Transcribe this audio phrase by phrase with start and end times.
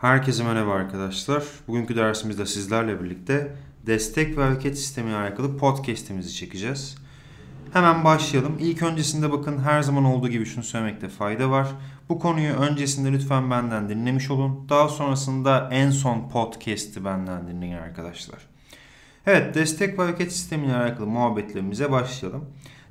[0.00, 1.44] Herkese merhaba arkadaşlar.
[1.68, 3.56] Bugünkü dersimizde sizlerle birlikte
[3.86, 6.96] destek ve hareket sistemiyle alakalı podcast'imizi çekeceğiz.
[7.72, 8.56] Hemen başlayalım.
[8.60, 11.68] İlk öncesinde bakın her zaman olduğu gibi şunu söylemekte fayda var.
[12.08, 14.66] Bu konuyu öncesinde lütfen benden dinlemiş olun.
[14.68, 18.38] Daha sonrasında en son podcast'i benden dinleyin arkadaşlar.
[19.26, 22.44] Evet destek ve hareket sistemiyle alakalı muhabbetlerimize başlayalım.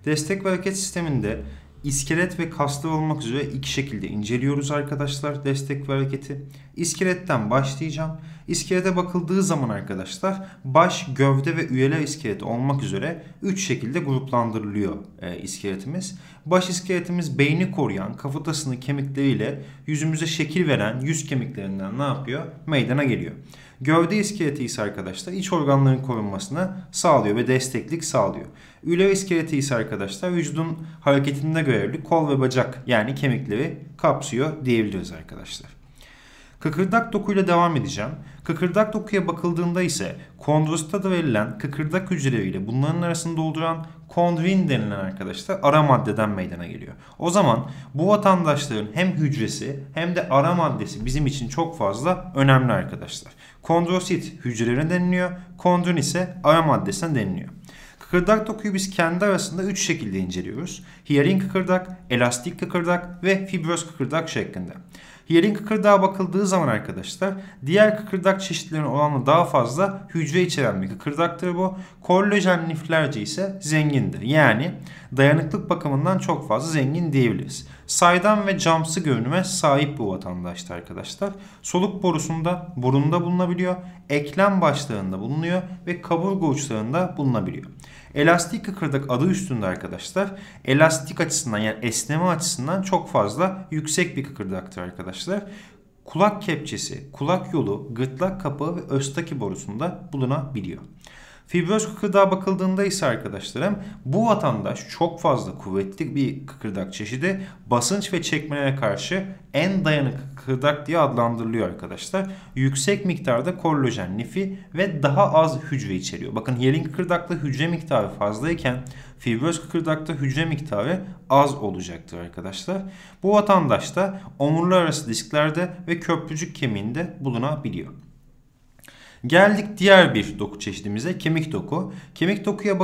[0.06, 1.42] Destek ve hareket sisteminde
[1.84, 6.42] İskelet ve kaslar olmak üzere iki şekilde inceliyoruz arkadaşlar destek ve hareketi.
[6.76, 8.12] İskeletten başlayacağım.
[8.48, 15.38] İskelete bakıldığı zaman arkadaşlar baş, gövde ve üyeler iskeleti olmak üzere 3 şekilde gruplandırılıyor e,
[15.38, 16.20] iskeletimiz.
[16.46, 22.46] Baş iskeletimiz beyni koruyan kafatasını kemikleriyle yüzümüze şekil veren yüz kemiklerinden ne yapıyor?
[22.68, 23.34] Meydana geliyor.
[23.82, 28.46] Gövde iskeleti ise arkadaşlar iç organların korunmasını sağlıyor ve desteklik sağlıyor.
[28.84, 35.77] Üler iskeleti ise arkadaşlar vücudun hareketinde görevli kol ve bacak yani kemikleri kapsıyor diyebiliriz arkadaşlar.
[36.60, 38.12] Kıkırdak dokuyla devam edeceğim.
[38.44, 45.84] Kıkırdak dokuya bakıldığında ise kondrositada verilen kıkırdak hücreleriyle bunların arasında dolduran kondrin denilen arkadaşlar ara
[45.84, 46.94] maddeden meydana geliyor.
[47.20, 52.74] O zaman bu vatandaşların hem hücresi hem de ara maddesi bizim için çok fazla önemli
[52.74, 53.34] arkadaşlar.
[53.62, 55.32] Kondrosit hücrelerine deniliyor.
[55.58, 57.50] Kondrin ise ara maddesine deniliyor.
[58.12, 60.84] Kıkırdak dokuyu biz kendi arasında 3 şekilde inceliyoruz.
[61.10, 64.74] Hyarin kıkırdak, elastik kıkırdak ve fibroz kıkırdak şeklinde.
[65.30, 67.34] Hyarin kıkırdağa bakıldığı zaman arkadaşlar
[67.66, 71.78] diğer kıkırdak çeşitlerine oranla daha fazla hücre içeren bir kıkırdaktır bu.
[72.02, 74.22] Kollajen liflerce ise zengindir.
[74.22, 74.72] Yani
[75.18, 77.68] dayanıklık bakımından çok fazla zengin diyebiliriz.
[77.88, 81.30] Saydam ve camsı görünüme sahip bu vatandaşta arkadaşlar.
[81.62, 83.76] Soluk borusunda burunda bulunabiliyor.
[84.10, 87.66] Eklem başlarında bulunuyor ve kaburga uçlarında bulunabiliyor.
[88.18, 90.32] Elastik kıkırdak adı üstünde arkadaşlar.
[90.66, 95.44] Elastik açısından yani esneme açısından çok fazla yüksek bir kıkırdaktır arkadaşlar.
[96.06, 100.82] Kulak kepçesi, kulak yolu, gırtlak kapağı ve östaki borusunda bulunabiliyor.
[101.48, 108.22] Fibroz kıkırdağa bakıldığında ise arkadaşlarım bu vatandaş çok fazla kuvvetli bir kıkırdak çeşidi basınç ve
[108.22, 112.28] çekmelere karşı en dayanıklı kıkırdak diye adlandırılıyor arkadaşlar.
[112.56, 116.36] Yüksek miktarda kollajen lifi ve daha az hücre içeriyor.
[116.36, 118.78] Bakın hyarin kıkırdakta hücre miktarı fazlayken
[119.20, 122.82] fibroz kıkırdakta hücre miktarı az olacaktır arkadaşlar.
[123.24, 128.07] Bu vatandaşta omurlar arası disklerde ve köprücük kemiğinde bulunabiliyor.
[129.28, 131.94] Geldik diğer bir doku çeşidimize kemik doku.
[132.16, 132.80] Kemik dokuya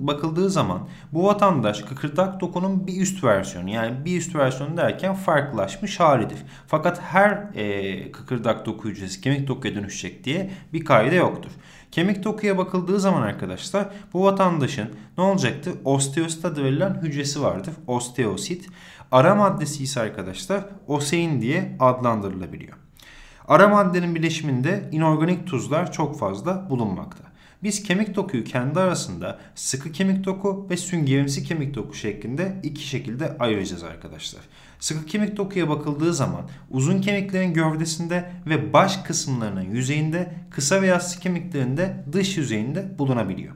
[0.00, 6.00] bakıldığı zaman bu vatandaş kıkırdak dokunun bir üst versiyonu yani bir üst versiyonu derken farklılaşmış
[6.00, 6.38] halidir.
[6.66, 11.50] Fakat her e, kıkırdak doku hücresi kemik dokuya dönüşecek diye bir kaide yoktur.
[11.90, 15.74] Kemik dokuya bakıldığı zaman arkadaşlar bu vatandaşın ne olacaktır?
[15.84, 17.74] Osteosit adı verilen hücresi vardır.
[17.86, 18.68] Osteosit.
[19.12, 22.89] Ara maddesi ise arkadaşlar osein diye adlandırılabiliyor.
[23.50, 27.24] Ara maddenin bileşiminde inorganik tuzlar çok fazla bulunmakta.
[27.62, 33.38] Biz kemik dokuyu kendi arasında sıkı kemik doku ve süngerimsi kemik doku şeklinde iki şekilde
[33.38, 34.42] ayıracağız arkadaşlar.
[34.80, 41.20] Sıkı kemik dokuya bakıldığı zaman uzun kemiklerin gövdesinde ve baş kısımlarının yüzeyinde kısa ve yassı
[41.20, 43.54] kemiklerin de dış yüzeyinde bulunabiliyor.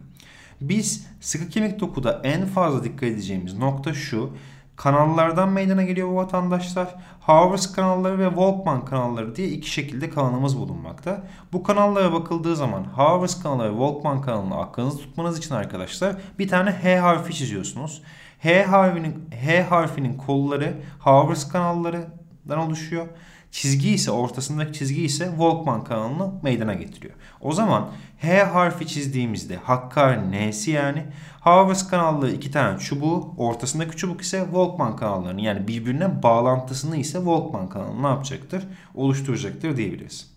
[0.60, 4.30] Biz sıkı kemik dokuda en fazla dikkat edeceğimiz nokta şu.
[4.76, 6.94] Kanallardan meydana geliyor bu vatandaşlar.
[7.20, 11.22] Havers kanalları ve Volkmann kanalları diye iki şekilde kanalımız bulunmakta.
[11.52, 16.70] Bu kanallara bakıldığı zaman Havers kanalı ve Volkmann kanalını aklınızda tutmanız için arkadaşlar bir tane
[16.70, 18.02] H harfi çiziyorsunuz.
[18.38, 23.06] H harfinin H harfinin kolları Havers kanallarından oluşuyor.
[23.54, 27.14] Çizgi ise ortasındaki çizgi ise Volkmann kanalını meydana getiriyor.
[27.40, 31.04] O zaman H harfi çizdiğimizde Hakkari N'si yani
[31.40, 37.68] Havers kanalları iki tane çubuğu ortasındaki çubuk ise Volkmann kanallarını yani birbirine bağlantısını ise Volkmann
[37.68, 38.64] kanalı ne yapacaktır?
[38.94, 40.34] Oluşturacaktır diyebiliriz.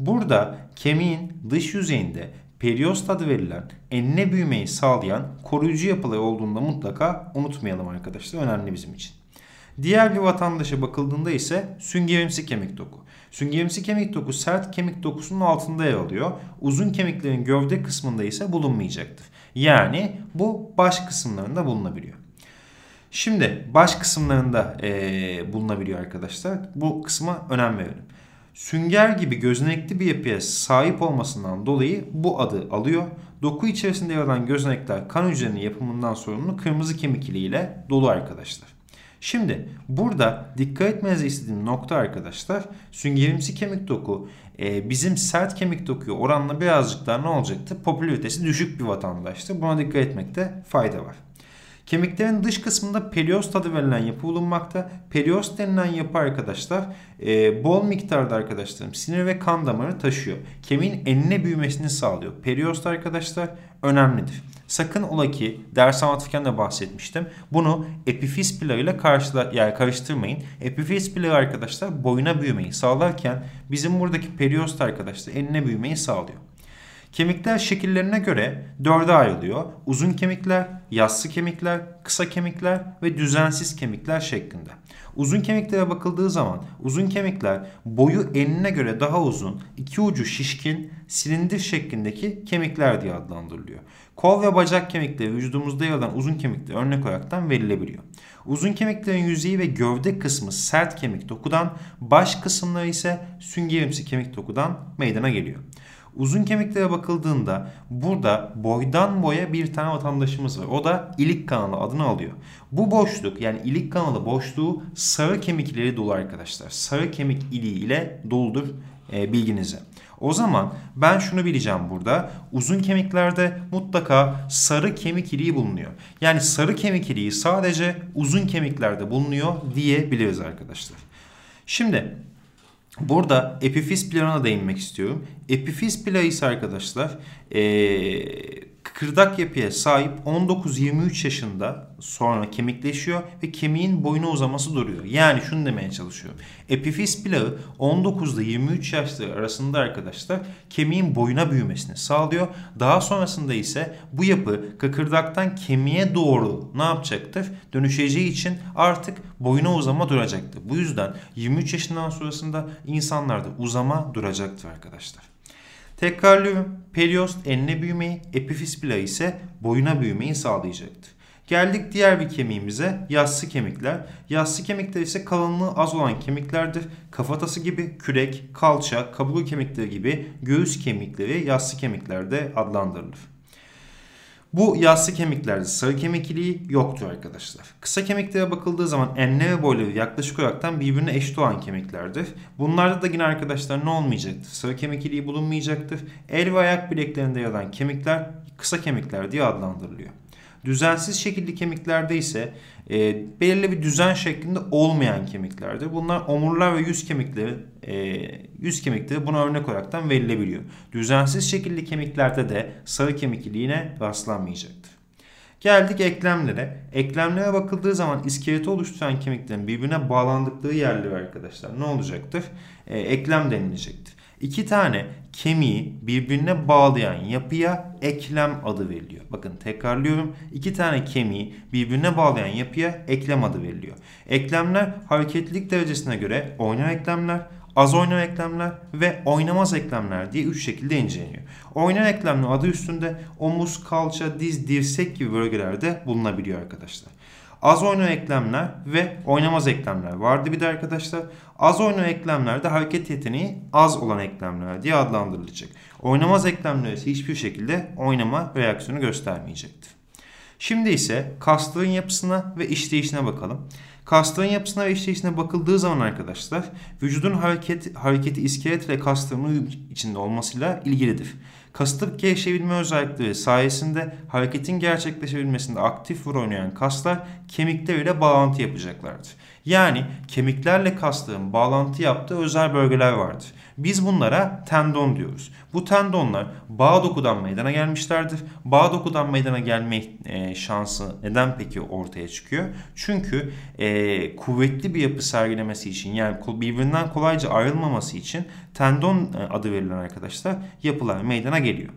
[0.00, 7.88] Burada kemiğin dış yüzeyinde periost adı verilen enine büyümeyi sağlayan koruyucu yapıları olduğunda mutlaka unutmayalım
[7.88, 8.42] arkadaşlar.
[8.42, 9.25] Önemli bizim için.
[9.82, 13.00] Diğer bir vatandaşa bakıldığında ise süngerimsi kemik doku.
[13.30, 16.32] Süngerimsi kemik doku sert kemik dokusunun altında yer alıyor.
[16.60, 19.26] Uzun kemiklerin gövde kısmında ise bulunmayacaktır.
[19.54, 22.14] Yani bu baş kısımlarında bulunabiliyor.
[23.10, 26.58] Şimdi baş kısımlarında e, bulunabiliyor arkadaşlar.
[26.74, 28.04] Bu kısma önem verelim.
[28.54, 33.02] Sünger gibi gözenekli bir yapıya sahip olmasından dolayı bu adı alıyor.
[33.42, 38.75] Doku içerisinde yer alan gözenekler kan hücrelerinin yapımından sorumlu kırmızı kemik ile dolu arkadaşlar.
[39.26, 42.62] Şimdi burada dikkat etmenizi istediğim nokta arkadaşlar
[42.92, 44.28] süngerimsi kemik doku
[44.58, 47.76] e, bizim sert kemik dokuya oranla birazcık daha ne olacaktı?
[47.84, 49.62] Popülaritesi düşük bir vatandaştı.
[49.62, 51.16] Buna dikkat etmekte fayda var.
[51.86, 54.90] Kemiklerin dış kısmında periost adı verilen yapı bulunmakta.
[55.10, 56.84] Periost denilen yapı arkadaşlar
[57.26, 60.36] e, bol miktarda arkadaşlarım sinir ve kan damarı taşıyor.
[60.62, 62.32] Kemiğin enine büyümesini sağlıyor.
[62.42, 63.48] Periost arkadaşlar
[63.82, 64.42] önemlidir.
[64.66, 67.26] Sakın ola ki ders anlatırken de bahsetmiştim.
[67.52, 70.38] Bunu epifiz ile karşıla, yani karıştırmayın.
[70.60, 76.38] Epifiz plağı arkadaşlar boyuna büyümeyi sağlarken bizim buradaki periost arkadaşlar enine büyümeyi sağlıyor.
[77.12, 79.64] Kemikler şekillerine göre dörde ayrılıyor.
[79.86, 84.70] Uzun kemikler, yassı kemikler, kısa kemikler ve düzensiz kemikler şeklinde.
[85.16, 91.58] Uzun kemiklere bakıldığı zaman uzun kemikler boyu enine göre daha uzun, iki ucu şişkin, silindir
[91.58, 93.80] şeklindeki kemikler diye adlandırılıyor.
[94.16, 98.02] Kol ve bacak kemikleri vücudumuzda yer alan uzun kemikler örnek olaraktan verilebiliyor.
[98.46, 104.78] Uzun kemiklerin yüzeyi ve gövde kısmı sert kemik dokudan, baş kısımları ise süngerimsi kemik dokudan
[104.98, 105.60] meydana geliyor.
[106.16, 110.66] Uzun kemiklere bakıldığında burada boydan boya bir tane vatandaşımız var.
[110.66, 112.32] O da ilik kanalı adını alıyor.
[112.72, 116.70] Bu boşluk yani ilik kanalı boşluğu sarı kemikleri dolu arkadaşlar.
[116.70, 118.68] Sarı kemik iliği ile doludur
[119.12, 119.78] e, bilginize.
[120.20, 122.30] O zaman ben şunu bileceğim burada.
[122.52, 125.90] Uzun kemiklerde mutlaka sarı kemik iliği bulunuyor.
[126.20, 130.98] Yani sarı kemik iliği sadece uzun kemiklerde bulunuyor diyebiliriz arkadaşlar.
[131.66, 132.16] Şimdi
[133.00, 135.26] Burada epifiz plana değinmek istiyorum.
[135.48, 137.18] Epifiz plağı ise arkadaşlar
[137.50, 137.60] ee,
[138.96, 145.04] kıkırdak yapıya sahip 19-23 yaşında sonra kemikleşiyor ve kemiğin boyuna uzaması duruyor.
[145.04, 146.40] Yani şunu demeye çalışıyorum.
[146.68, 150.40] Epifiz plağı 19 ile 23 yaşları arasında arkadaşlar
[150.70, 152.48] kemiğin boyuna büyümesini sağlıyor.
[152.80, 157.52] Daha sonrasında ise bu yapı kıkırdaktan kemiğe doğru ne yapacaktır?
[157.72, 160.60] Dönüşeceği için artık boyuna uzama duracaktır.
[160.64, 165.35] Bu yüzden 23 yaşından sonrasında insanlarda uzama duracaktır arkadaşlar.
[165.96, 166.76] Tekrarlıyorum.
[166.92, 171.16] Periost enine büyümeyi, epifiz plağı ise boyuna büyümeyi sağlayacaktır.
[171.46, 174.06] Geldik diğer bir kemiğimize yassı kemikler.
[174.28, 176.84] Yassı kemikler ise kalınlığı az olan kemiklerdir.
[177.10, 183.18] Kafatası gibi kürek, kalça, kaburga kemikleri gibi göğüs kemikleri yassı kemiklerde adlandırılır.
[184.56, 187.66] Bu yassı kemiklerde sarı kemik iliği yoktur arkadaşlar.
[187.80, 192.26] Kısa kemiklere bakıldığı zaman enle ve boyları yaklaşık olaraktan birbirine eşit olan kemiklerdir.
[192.58, 194.50] Bunlarda da yine arkadaşlar ne olmayacaktır?
[194.50, 196.00] Sarı kemik iliği bulunmayacaktır.
[196.28, 200.10] El ve ayak bileklerinde yer alan kemikler kısa kemikler diye adlandırılıyor.
[200.64, 202.52] Düzensiz şekilli kemiklerde ise
[202.90, 205.92] e, belirli bir düzen şeklinde olmayan kemiklerdir.
[205.92, 207.94] Bunlar omurlar ve yüz kemikleri, e,
[208.58, 210.62] yüz kemikleri buna örnek olaraktan verilebiliyor.
[210.92, 214.96] Düzensiz şekilli kemiklerde de sarı kemik iliğine rastlanmayacaktır.
[215.60, 216.76] Geldik eklemlere.
[216.92, 222.44] Eklemlere bakıldığı zaman iskeleti oluşturan kemiklerin birbirine bağlandıkları yerler arkadaşlar ne olacaktır?
[222.86, 224.15] E, eklem denilecektir.
[224.40, 229.24] İki tane kemiği birbirine bağlayan yapıya eklem adı veriliyor.
[229.30, 230.36] Bakın tekrarlıyorum.
[230.52, 233.96] İki tane kemiği birbirine bağlayan yapıya eklem adı veriliyor.
[234.28, 237.40] Eklemler hareketlilik derecesine göre oynayan eklemler,
[237.76, 241.42] az oynayan eklemler ve oynamaz eklemler diye üç şekilde inceleniyor.
[241.74, 247.15] Oynayan eklemler adı üstünde omuz, kalça, diz, dirsek gibi bölgelerde bulunabiliyor arkadaşlar.
[247.62, 251.22] Az oynayan eklemler ve oynamaz eklemler vardı bir de arkadaşlar.
[251.58, 255.70] Az oynayan eklemlerde hareket yeteneği az olan eklemler diye adlandırılacak.
[256.02, 259.90] Oynamaz eklemler ise hiçbir şekilde oynama reaksiyonu göstermeyecektir.
[260.58, 263.68] Şimdi ise kasların yapısına ve işleyişine bakalım.
[264.04, 266.64] Kasların yapısına ve işleyişine bakıldığı zaman arkadaşlar
[267.02, 271.34] vücudun hareket, hareketi iskelet ve kasların uyum içinde olmasıyla ilgilidir.
[271.76, 277.18] Kasıtlı gevşeyebilme özellikleri sayesinde hareketin gerçekleşebilmesinde aktif rol oynayan kaslar
[277.48, 279.28] kemikler ile bağlantı yapacaklardır.
[279.64, 283.46] Yani kemiklerle kasların bağlantı yaptığı özel bölgeler vardır.
[283.78, 285.52] Biz bunlara tendon diyoruz.
[285.72, 288.40] Bu tendonlar bağ dokudan meydana gelmişlerdir.
[288.64, 292.64] Bağ dokudan meydana gelme e, şansı neden peki ortaya çıkıyor?
[292.94, 299.72] Çünkü e, kuvvetli bir yapı sergilemesi için yani birbirinden kolayca ayrılmaması için tendon e, adı
[299.72, 301.92] verilen arkadaşlar yapılar meydana geliyor.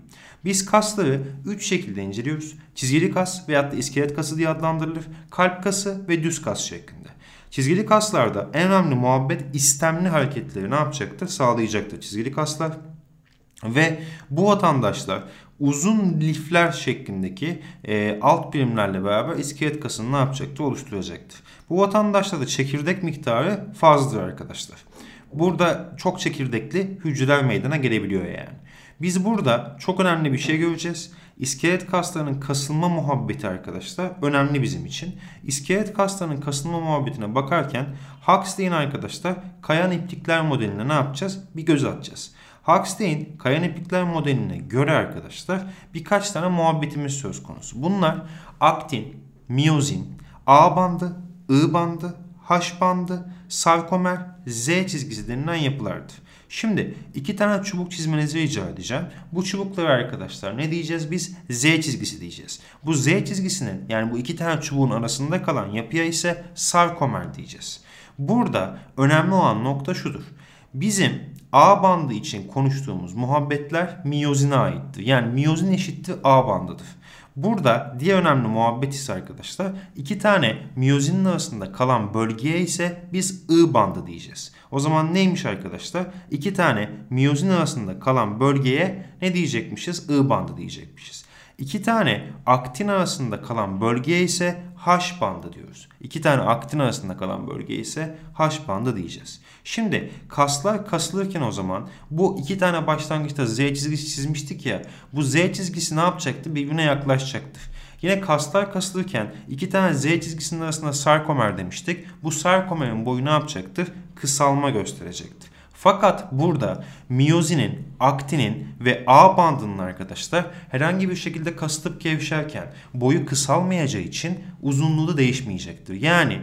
[0.45, 2.55] Biz kasları 3 şekilde inceliyoruz.
[2.75, 5.05] Çizgili kas veyahut da iskelet kası diye adlandırılır.
[5.31, 7.09] Kalp kası ve düz kas şeklinde.
[7.51, 11.27] Çizgili kaslarda en önemli muhabbet istemli hareketleri ne yapacaktır?
[11.27, 12.71] Sağlayacaktır çizgili kaslar.
[13.63, 15.23] Ve bu vatandaşlar
[15.59, 20.63] uzun lifler şeklindeki e, alt birimlerle beraber iskelet kasını ne yapacaktır?
[20.63, 21.39] Oluşturacaktır.
[21.69, 24.79] Bu vatandaşlarda çekirdek miktarı fazladır arkadaşlar.
[25.33, 28.59] Burada çok çekirdekli hücreler meydana gelebiliyor yani.
[29.01, 31.11] Biz burada çok önemli bir şey göreceğiz.
[31.37, 35.15] İskelet kaslarının kasılma muhabbeti arkadaşlar önemli bizim için.
[35.43, 37.85] İskelet kaslarının kasılma muhabbetine bakarken
[38.21, 41.43] Huxley'in arkadaşlar kayan iplikler modeline ne yapacağız?
[41.55, 42.31] Bir göz atacağız.
[42.63, 45.61] Huxley'in kayan iplikler modeline göre arkadaşlar
[45.93, 47.83] birkaç tane muhabbetimiz söz konusu.
[47.83, 48.21] Bunlar
[48.59, 51.15] aktin, miyozin, A bandı,
[51.49, 56.15] I bandı, H bandı, sarkomer, Z çizgisi denilen yapılardır.
[56.49, 59.03] Şimdi iki tane çubuk çizmenizi rica edeceğim.
[59.31, 61.35] Bu çubuklara arkadaşlar ne diyeceğiz biz?
[61.49, 62.59] Z çizgisi diyeceğiz.
[62.85, 67.81] Bu Z çizgisinin yani bu iki tane çubuğun arasında kalan yapıya ise sarkomer diyeceğiz.
[68.19, 70.23] Burada önemli olan nokta şudur.
[70.73, 71.11] Bizim
[71.53, 75.05] A bandı için konuştuğumuz muhabbetler miyozine aittir.
[75.05, 76.87] Yani miyozin eşittir A bandıdır.
[77.43, 83.73] Burada diğer önemli muhabbet ise arkadaşlar iki tane miyozinin arasında kalan bölgeye ise biz I
[83.73, 84.51] bandı diyeceğiz.
[84.71, 86.05] O zaman neymiş arkadaşlar?
[86.31, 90.09] İki tane miyozin arasında kalan bölgeye ne diyecekmişiz?
[90.09, 91.25] I bandı diyecekmişiz.
[91.57, 95.89] İki tane aktin arasında kalan bölgeye ise H bandı diyoruz.
[96.01, 99.41] İki tane aktin arasında kalan bölge ise H bandı diyeceğiz.
[99.63, 104.81] Şimdi kaslar kasılırken o zaman bu iki tane başlangıçta Z çizgisi çizmiştik ya.
[105.13, 106.55] Bu Z çizgisi ne yapacaktı?
[106.55, 107.63] Birbirine yaklaşacaktır.
[108.01, 112.05] Yine kaslar kasılırken iki tane Z çizgisinin arasında sarkomer demiştik.
[112.23, 113.87] Bu sarkomerin boyu ne yapacaktır?
[114.15, 115.49] Kısalma gösterecektir.
[115.81, 124.01] Fakat burada miyozinin, aktinin ve A bandının arkadaşlar herhangi bir şekilde kasılıp gevşerken boyu kısalmayacağı
[124.01, 126.01] için uzunluğu da değişmeyecektir.
[126.01, 126.41] Yani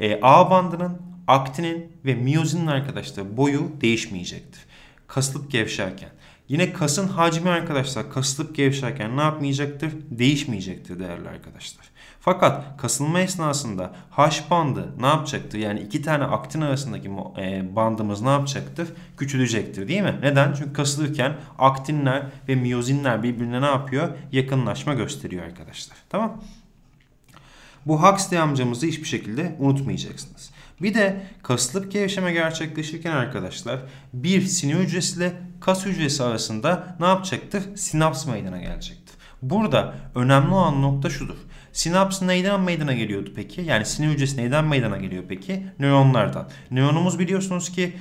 [0.00, 4.60] e, A bandının, aktinin ve miyozinin arkadaşlar boyu değişmeyecektir.
[5.06, 6.10] Kasılıp gevşerken.
[6.48, 9.92] Yine kasın hacmi arkadaşlar kasılıp gevşerken ne yapmayacaktır?
[10.10, 11.86] Değişmeyecektir değerli arkadaşlar.
[12.20, 15.58] Fakat kasılma esnasında H bandı ne yapacaktır?
[15.58, 18.88] Yani iki tane aktin arasındaki e, bandımız ne yapacaktır?
[19.16, 20.14] Küçülecektir değil mi?
[20.22, 20.52] Neden?
[20.52, 24.08] Çünkü kasılırken aktinler ve miyozinler birbirine ne yapıyor?
[24.32, 25.96] Yakınlaşma gösteriyor arkadaşlar.
[26.10, 26.42] Tamam
[27.86, 30.50] Bu Huxley amcamızı hiçbir şekilde unutmayacaksınız.
[30.82, 33.80] Bir de kasılıp gevşeme gerçekleşirken arkadaşlar
[34.12, 37.76] bir sinir hücresiyle kas hücresi arasında ne yapacaktır?
[37.76, 39.16] Sinaps meydana gelecektir.
[39.42, 41.36] Burada önemli olan nokta şudur.
[41.72, 43.60] Sinaps neyden meydana geliyordu peki?
[43.60, 45.66] Yani sinir hücresi neyden meydana geliyor peki?
[45.78, 46.48] Nöronlardan.
[46.70, 47.96] Nöronumuz biliyorsunuz ki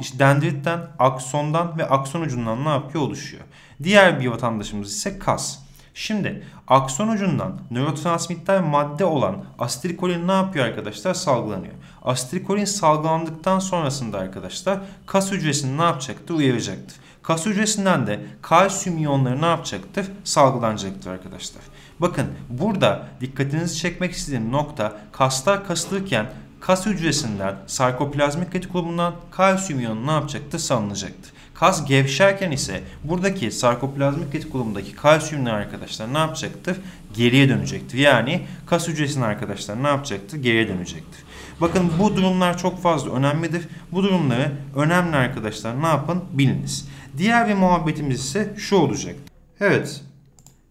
[0.00, 3.04] işte dendritten, aksondan ve akson ucundan ne yapıyor?
[3.04, 3.42] Oluşuyor.
[3.82, 5.63] Diğer bir vatandaşımız ise kas.
[5.94, 11.14] Şimdi akson ucundan nörotransmitter madde olan asetilkolin ne yapıyor arkadaşlar?
[11.14, 11.74] Salgılanıyor.
[12.02, 16.34] Asetilkolin salgılandıktan sonrasında arkadaşlar kas hücresini ne yapacaktır?
[16.34, 16.96] Uyaracaktır.
[17.22, 20.06] Kas hücresinden de kalsiyum iyonları ne yapacaktır?
[20.24, 21.62] Salgılanacaktır arkadaşlar.
[22.00, 26.26] Bakın burada dikkatinizi çekmek istediğim nokta kaslar kasılırken
[26.60, 30.58] kas hücresinden sarkoplazmik retikulumdan kalsiyum iyonu ne yapacaktır?
[30.58, 31.32] Salınacaktır.
[31.54, 36.76] Kas gevşerken ise buradaki sarkoplazmik retikulumdaki kalsiyumlar arkadaşlar ne yapacaktır?
[37.14, 37.98] Geriye dönecektir.
[37.98, 40.42] Yani kas hücresinin arkadaşlar ne yapacaktır?
[40.42, 41.24] Geriye dönecektir.
[41.60, 43.68] Bakın bu durumlar çok fazla önemlidir.
[43.92, 46.24] Bu durumları önemli arkadaşlar ne yapın?
[46.32, 46.88] Biliniz.
[47.18, 49.16] Diğer bir muhabbetimiz ise şu olacak.
[49.60, 50.00] Evet.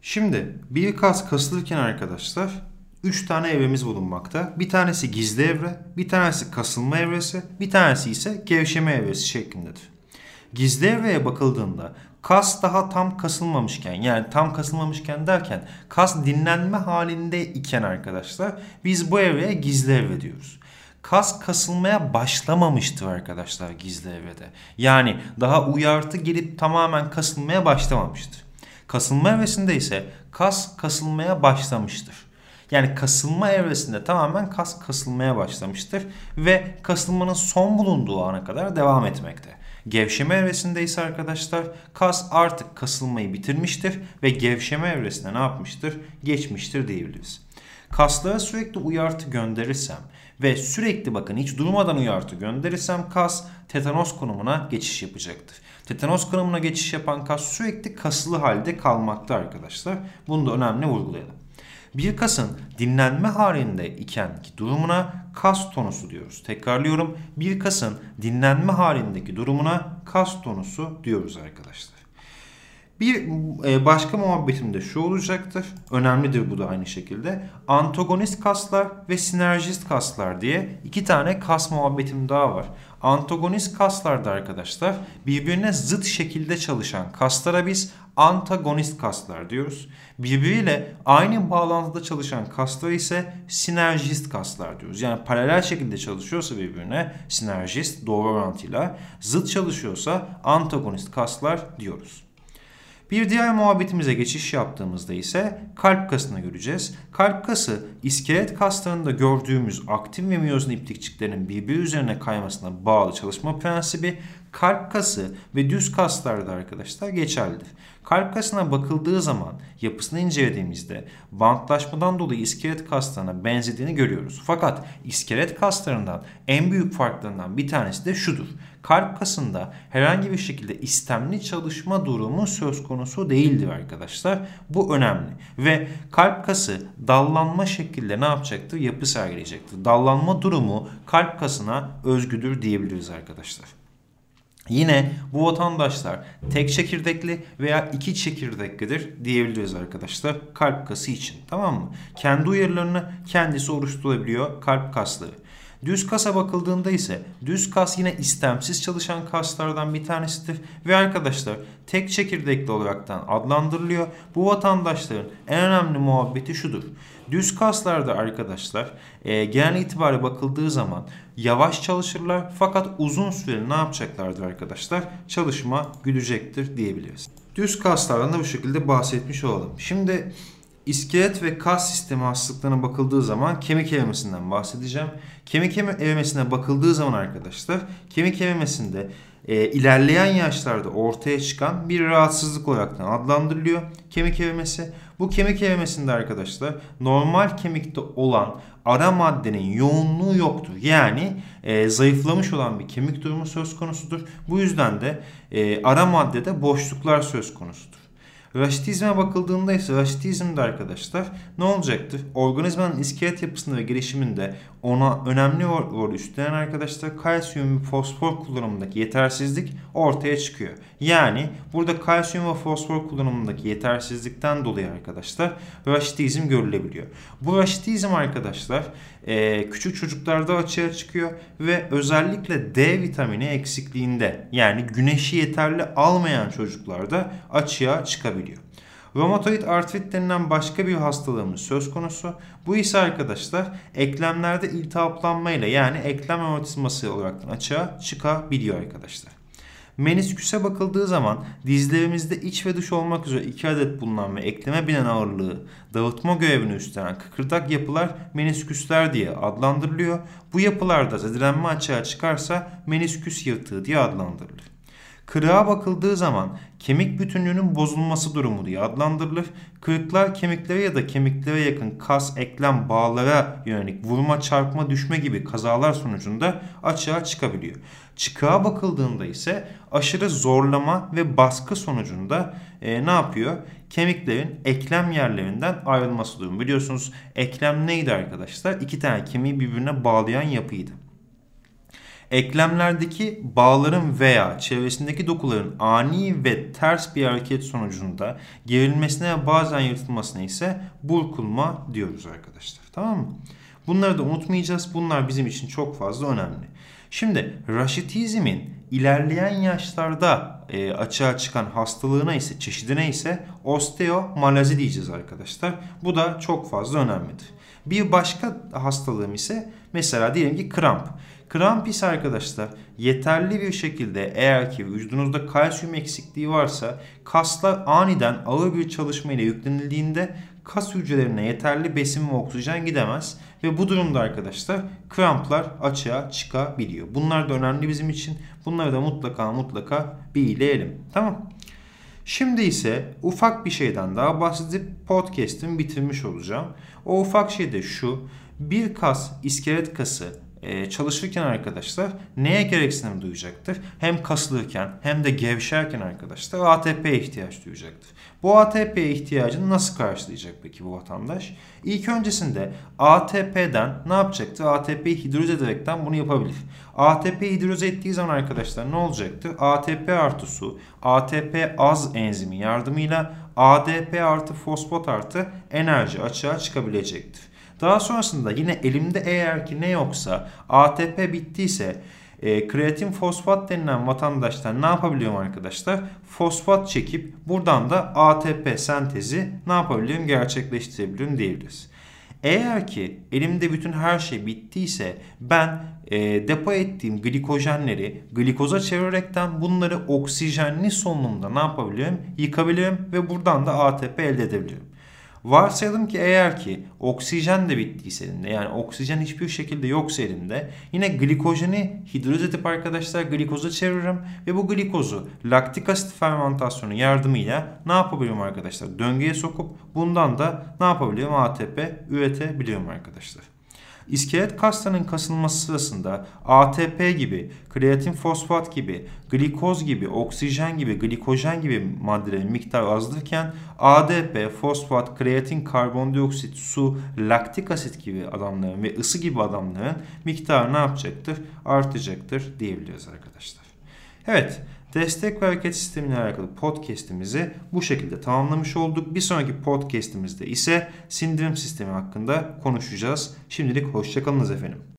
[0.01, 2.49] Şimdi bir kas kasılırken arkadaşlar
[3.03, 4.53] 3 tane evremiz bulunmakta.
[4.59, 9.92] Bir tanesi gizli evre, bir tanesi kasılma evresi, bir tanesi ise gevşeme evresi şeklindedir.
[10.53, 17.83] Gizli evreye bakıldığında kas daha tam kasılmamışken yani tam kasılmamışken derken kas dinlenme halinde iken
[17.83, 20.60] arkadaşlar biz bu evreye gizli evre diyoruz
[21.03, 24.50] kas kasılmaya başlamamıştır arkadaşlar gizli evrede.
[24.77, 28.43] Yani daha uyartı gelip tamamen kasılmaya başlamamıştır.
[28.88, 32.15] Kasılma evresinde ise kas kasılmaya başlamıştır.
[32.73, 36.03] Yani kasılma evresinde tamamen kas kasılmaya başlamıştır
[36.37, 39.49] ve kasılmanın son bulunduğu ana kadar devam etmekte.
[39.87, 41.63] Gevşeme evresinde ise arkadaşlar
[41.93, 45.99] kas artık kasılmayı bitirmiştir ve gevşeme evresine ne yapmıştır?
[46.23, 47.41] Geçmiştir diyebiliriz.
[47.89, 49.99] Kaslara sürekli uyartı gönderirsem
[50.41, 55.57] ve sürekli bakın hiç durmadan uyartı gönderirsem kas tetanos konumuna geçiş yapacaktır.
[55.85, 59.97] Tetanos konumuna geçiş yapan kas sürekli kasılı halde kalmakta arkadaşlar.
[60.27, 61.42] Bunu da önemli vurgulayalım.
[61.95, 66.43] Bir kasın dinlenme halinde ikenki durumuna kas tonusu diyoruz.
[66.43, 67.17] Tekrarlıyorum.
[67.38, 71.92] Bir kasın dinlenme halindeki durumuna kas tonusu diyoruz arkadaşlar.
[73.00, 73.15] Bir
[73.65, 75.65] e, başka muhabbetim de şu olacaktır.
[75.91, 77.50] Önemlidir bu da aynı şekilde.
[77.67, 82.65] Antagonist kaslar ve sinerjist kaslar diye iki tane kas muhabbetim daha var.
[83.01, 84.95] Antagonist kaslarda arkadaşlar
[85.27, 89.89] birbirine zıt şekilde çalışan kaslara biz antagonist kaslar diyoruz.
[90.19, 95.01] Birbiriyle aynı bağlantıda çalışan kaslar ise sinerjist kaslar diyoruz.
[95.01, 102.23] Yani paralel şekilde çalışıyorsa birbirine sinerjist doğru orantıyla, zıt çalışıyorsa antagonist kaslar diyoruz.
[103.13, 106.96] Bir diğer muhabbetimize geçiş yaptığımızda ise kalp kasını göreceğiz.
[107.12, 114.20] Kalp kası iskelet kaslarında gördüğümüz aktin ve miyozin iplikçiklerin birbiri üzerine kaymasına bağlı çalışma prensibi
[114.53, 117.67] kalp kası ve düz kaslarda arkadaşlar geçerlidir.
[118.03, 124.41] Kalp kasına bakıldığı zaman yapısını incelediğimizde bantlaşmadan dolayı iskelet kaslarına benzediğini görüyoruz.
[124.45, 128.48] Fakat iskelet kaslarından en büyük farklarından bir tanesi de şudur.
[128.81, 134.39] Kalp kasında herhangi bir şekilde istemli çalışma durumu söz konusu değildir arkadaşlar.
[134.69, 135.29] Bu önemli.
[135.57, 138.79] Ve kalp kası dallanma şekilde ne yapacaktır?
[138.79, 139.86] Yapı sergileyecektir.
[139.86, 143.82] Dallanma durumu kalp kasına özgüdür diyebiliriz arkadaşlar.
[144.70, 146.20] Yine bu vatandaşlar
[146.53, 151.91] tek çekirdekli veya iki çekirdeklidir diyebiliriz arkadaşlar kalp kası için tamam mı?
[152.15, 155.32] Kendi uyarılarını kendisi oluşturabiliyor kalp kasları.
[155.86, 161.55] Düz kasa bakıldığında ise düz kas yine istemsiz çalışan kaslardan bir tanesidir ve arkadaşlar
[161.88, 164.08] tek çekirdekli olaraktan adlandırılıyor.
[164.36, 166.84] Bu vatandaşların en önemli muhabbeti şudur.
[167.31, 168.91] Düz kaslarda arkadaşlar
[169.25, 175.03] e, genel itibariyle bakıldığı zaman yavaş çalışırlar fakat uzun süreli ne yapacaklardır arkadaşlar?
[175.27, 177.29] Çalışma güdecektir diyebiliriz.
[177.55, 179.71] Düz kaslardan da bu şekilde bahsetmiş olalım.
[179.77, 180.33] Şimdi
[180.85, 185.09] iskelet ve kas sistemi hastalıklarına bakıldığı zaman kemik erimesinden bahsedeceğim.
[185.45, 189.09] Kemik erimesine bakıldığı zaman arkadaşlar kemik erimesinde
[189.47, 194.93] e, ilerleyen yaşlarda ortaya çıkan bir rahatsızlık olarak adlandırılıyor kemik erimesi.
[195.20, 200.74] Bu kemik erimesinde arkadaşlar normal kemikte olan ara maddenin yoğunluğu yoktur.
[200.82, 204.22] Yani e, zayıflamış olan bir kemik durumu söz konusudur.
[204.48, 208.03] Bu yüzden de e, ara maddede boşluklar söz konusudur.
[208.55, 211.27] Raşitizme bakıldığında ise raşitizmde arkadaşlar
[211.58, 212.22] ne olacaktır?
[212.36, 219.73] Organizmanın iskelet yapısında ve gelişiminde ona önemli rol üstlenen arkadaşlar kalsiyum ve fosfor kullanımındaki yetersizlik
[219.93, 220.73] ortaya çıkıyor.
[220.99, 225.53] Yani burada kalsiyum ve fosfor kullanımındaki yetersizlikten dolayı arkadaşlar
[225.87, 227.07] raşitizm görülebiliyor.
[227.41, 228.83] Bu raşitizm arkadaşlar
[229.27, 237.31] e, küçük çocuklarda açığa çıkıyor ve özellikle D vitamini eksikliğinde yani güneşi yeterli almayan çocuklarda
[237.51, 238.62] açığa çıkabiliyor.
[239.15, 242.34] Romatoid artrit denilen başka bir hastalığımız söz konusu.
[242.65, 249.34] Bu ise arkadaşlar eklemlerde iltihaplanmayla yani eklem romatizması olarak açığa çıkabiliyor arkadaşlar.
[249.98, 255.06] Menisküse bakıldığı zaman dizlerimizde iç ve dış olmak üzere iki adet bulunan ve ekleme binen
[255.06, 260.19] ağırlığı dağıtma görevini üstlenen kıkırdak yapılar menisküsler diye adlandırılıyor.
[260.54, 264.62] Bu yapılarda zedelenme açığa çıkarsa menisküs yırtığı diye adlandırılır.
[265.25, 269.45] Kırığa bakıldığı zaman kemik bütünlüğünün bozulması durumu diye adlandırılır.
[269.81, 275.93] Kırıklar kemiklere ya da kemiklere yakın kas, eklem, bağlara yönelik vurma, çarpma, düşme gibi kazalar
[275.93, 277.75] sonucunda açığa çıkabiliyor.
[278.15, 283.57] Çıkığa bakıldığında ise aşırı zorlama ve baskı sonucunda e, ne yapıyor?
[283.89, 286.59] Kemiklerin eklem yerlerinden ayrılması durumu.
[286.59, 288.81] Biliyorsunuz eklem neydi arkadaşlar?
[288.81, 290.91] İki tane kemiği birbirine bağlayan yapıydı.
[292.34, 300.41] Eklemlerdeki bağların veya çevresindeki dokuların ani ve ters bir hareket sonucunda gerilmesine ve bazen yırtılmasına
[300.41, 302.86] ise burkulma diyoruz arkadaşlar.
[302.91, 303.28] Tamam mı?
[303.88, 304.93] Bunları da unutmayacağız.
[304.93, 306.67] Bunlar bizim için çok fazla önemli.
[307.12, 315.74] Şimdi raşitizmin ilerleyen yaşlarda e, açığa çıkan hastalığına ise çeşidine ise osteomalazi diyeceğiz arkadaşlar.
[316.04, 317.50] Bu da çok fazla önemlidir.
[317.86, 321.08] Bir başka hastalığım ise mesela diyelim ki kramp.
[321.53, 328.73] Kramp ise arkadaşlar yeterli bir şekilde eğer ki vücudunuzda kalsiyum eksikliği varsa kaslar aniden ağır
[328.73, 335.65] bir çalışma yüklenildiğinde kas hücrelerine yeterli besin ve oksijen gidemez ve bu durumda arkadaşlar kramplar
[335.81, 337.07] açığa çıkabiliyor.
[337.11, 338.37] Bunlar da önemli bizim için.
[338.65, 341.01] Bunları da mutlaka mutlaka bilgileyelim.
[341.13, 341.49] Tamam.
[342.25, 346.67] Şimdi ise ufak bir şeyden daha bahsedip podcast'imi bitirmiş olacağım.
[347.05, 348.27] O ufak şey de şu.
[348.59, 353.78] Bir kas, iskelet kası e, çalışırken arkadaşlar neye gereksinim duyacaktır?
[353.99, 358.10] Hem kasılırken hem de gevşerken arkadaşlar ATP ihtiyaç duyacaktır.
[358.43, 361.56] Bu ATP ihtiyacını nasıl karşılayacak peki bu vatandaş?
[361.84, 364.63] İlk öncesinde ATP'den ne yapacaktır?
[364.65, 366.56] ATP hidroz ederekten bunu yapabilir.
[366.97, 369.56] ATP hidroz ettiği zaman arkadaşlar ne olacaktır?
[369.60, 377.52] ATP artı su, ATP az enzimi yardımıyla ADP artı fosfat artı enerji açığa çıkabilecektir.
[377.81, 382.01] Daha sonrasında yine elimde eğer ki ne yoksa ATP bittiyse
[382.41, 385.99] e, kreatin fosfat denilen vatandaşlar ne yapabiliyorum arkadaşlar?
[386.27, 390.27] Fosfat çekip buradan da ATP sentezi ne yapabiliyorum?
[390.27, 391.89] Gerçekleştirebiliyorum diyebiliriz.
[392.43, 399.97] Eğer ki elimde bütün her şey bittiyse ben e, depo ettiğim glikojenleri glikoza çevirerekten bunları
[400.07, 402.17] oksijenli solunumda ne yapabiliyorum?
[402.38, 404.88] Yıkabiliyorum ve buradan da ATP elde edebiliyorum.
[405.43, 411.08] Varsayalım ki eğer ki oksijen de bittiyse elinde yani oksijen hiçbir şekilde yoksa elinde yine
[411.08, 418.41] glikojeni hidroz edip arkadaşlar glikoza çeviririm ve bu glikozu laktik asit fermentasyonu yardımıyla ne yapabilirim
[418.41, 418.99] arkadaşlar?
[418.99, 421.36] Döngüye sokup bundan da ne yapabiliyorum?
[421.36, 421.79] ATP
[422.10, 423.52] üretebiliyorum arkadaşlar.
[424.07, 431.87] İskelet kaslarının kasılması sırasında ATP gibi, kreatin fosfat gibi, glikoz gibi, oksijen gibi, glikojen gibi
[432.01, 439.41] maddelerin miktarı azalırken ADP, fosfat, kreatin, karbondioksit, su, laktik asit gibi adamların ve ısı gibi
[439.41, 441.37] adamların miktarı ne yapacaktır?
[441.65, 443.63] Artacaktır diyebiliriz arkadaşlar.
[444.27, 444.61] Evet,
[444.93, 449.15] destek ve hareket sistemiyle alakalı podcast'imizi bu şekilde tamamlamış olduk.
[449.15, 453.38] Bir sonraki podcast'imizde ise sindirim sistemi hakkında konuşacağız.
[453.49, 454.84] Şimdilik hoşçakalınız efendim.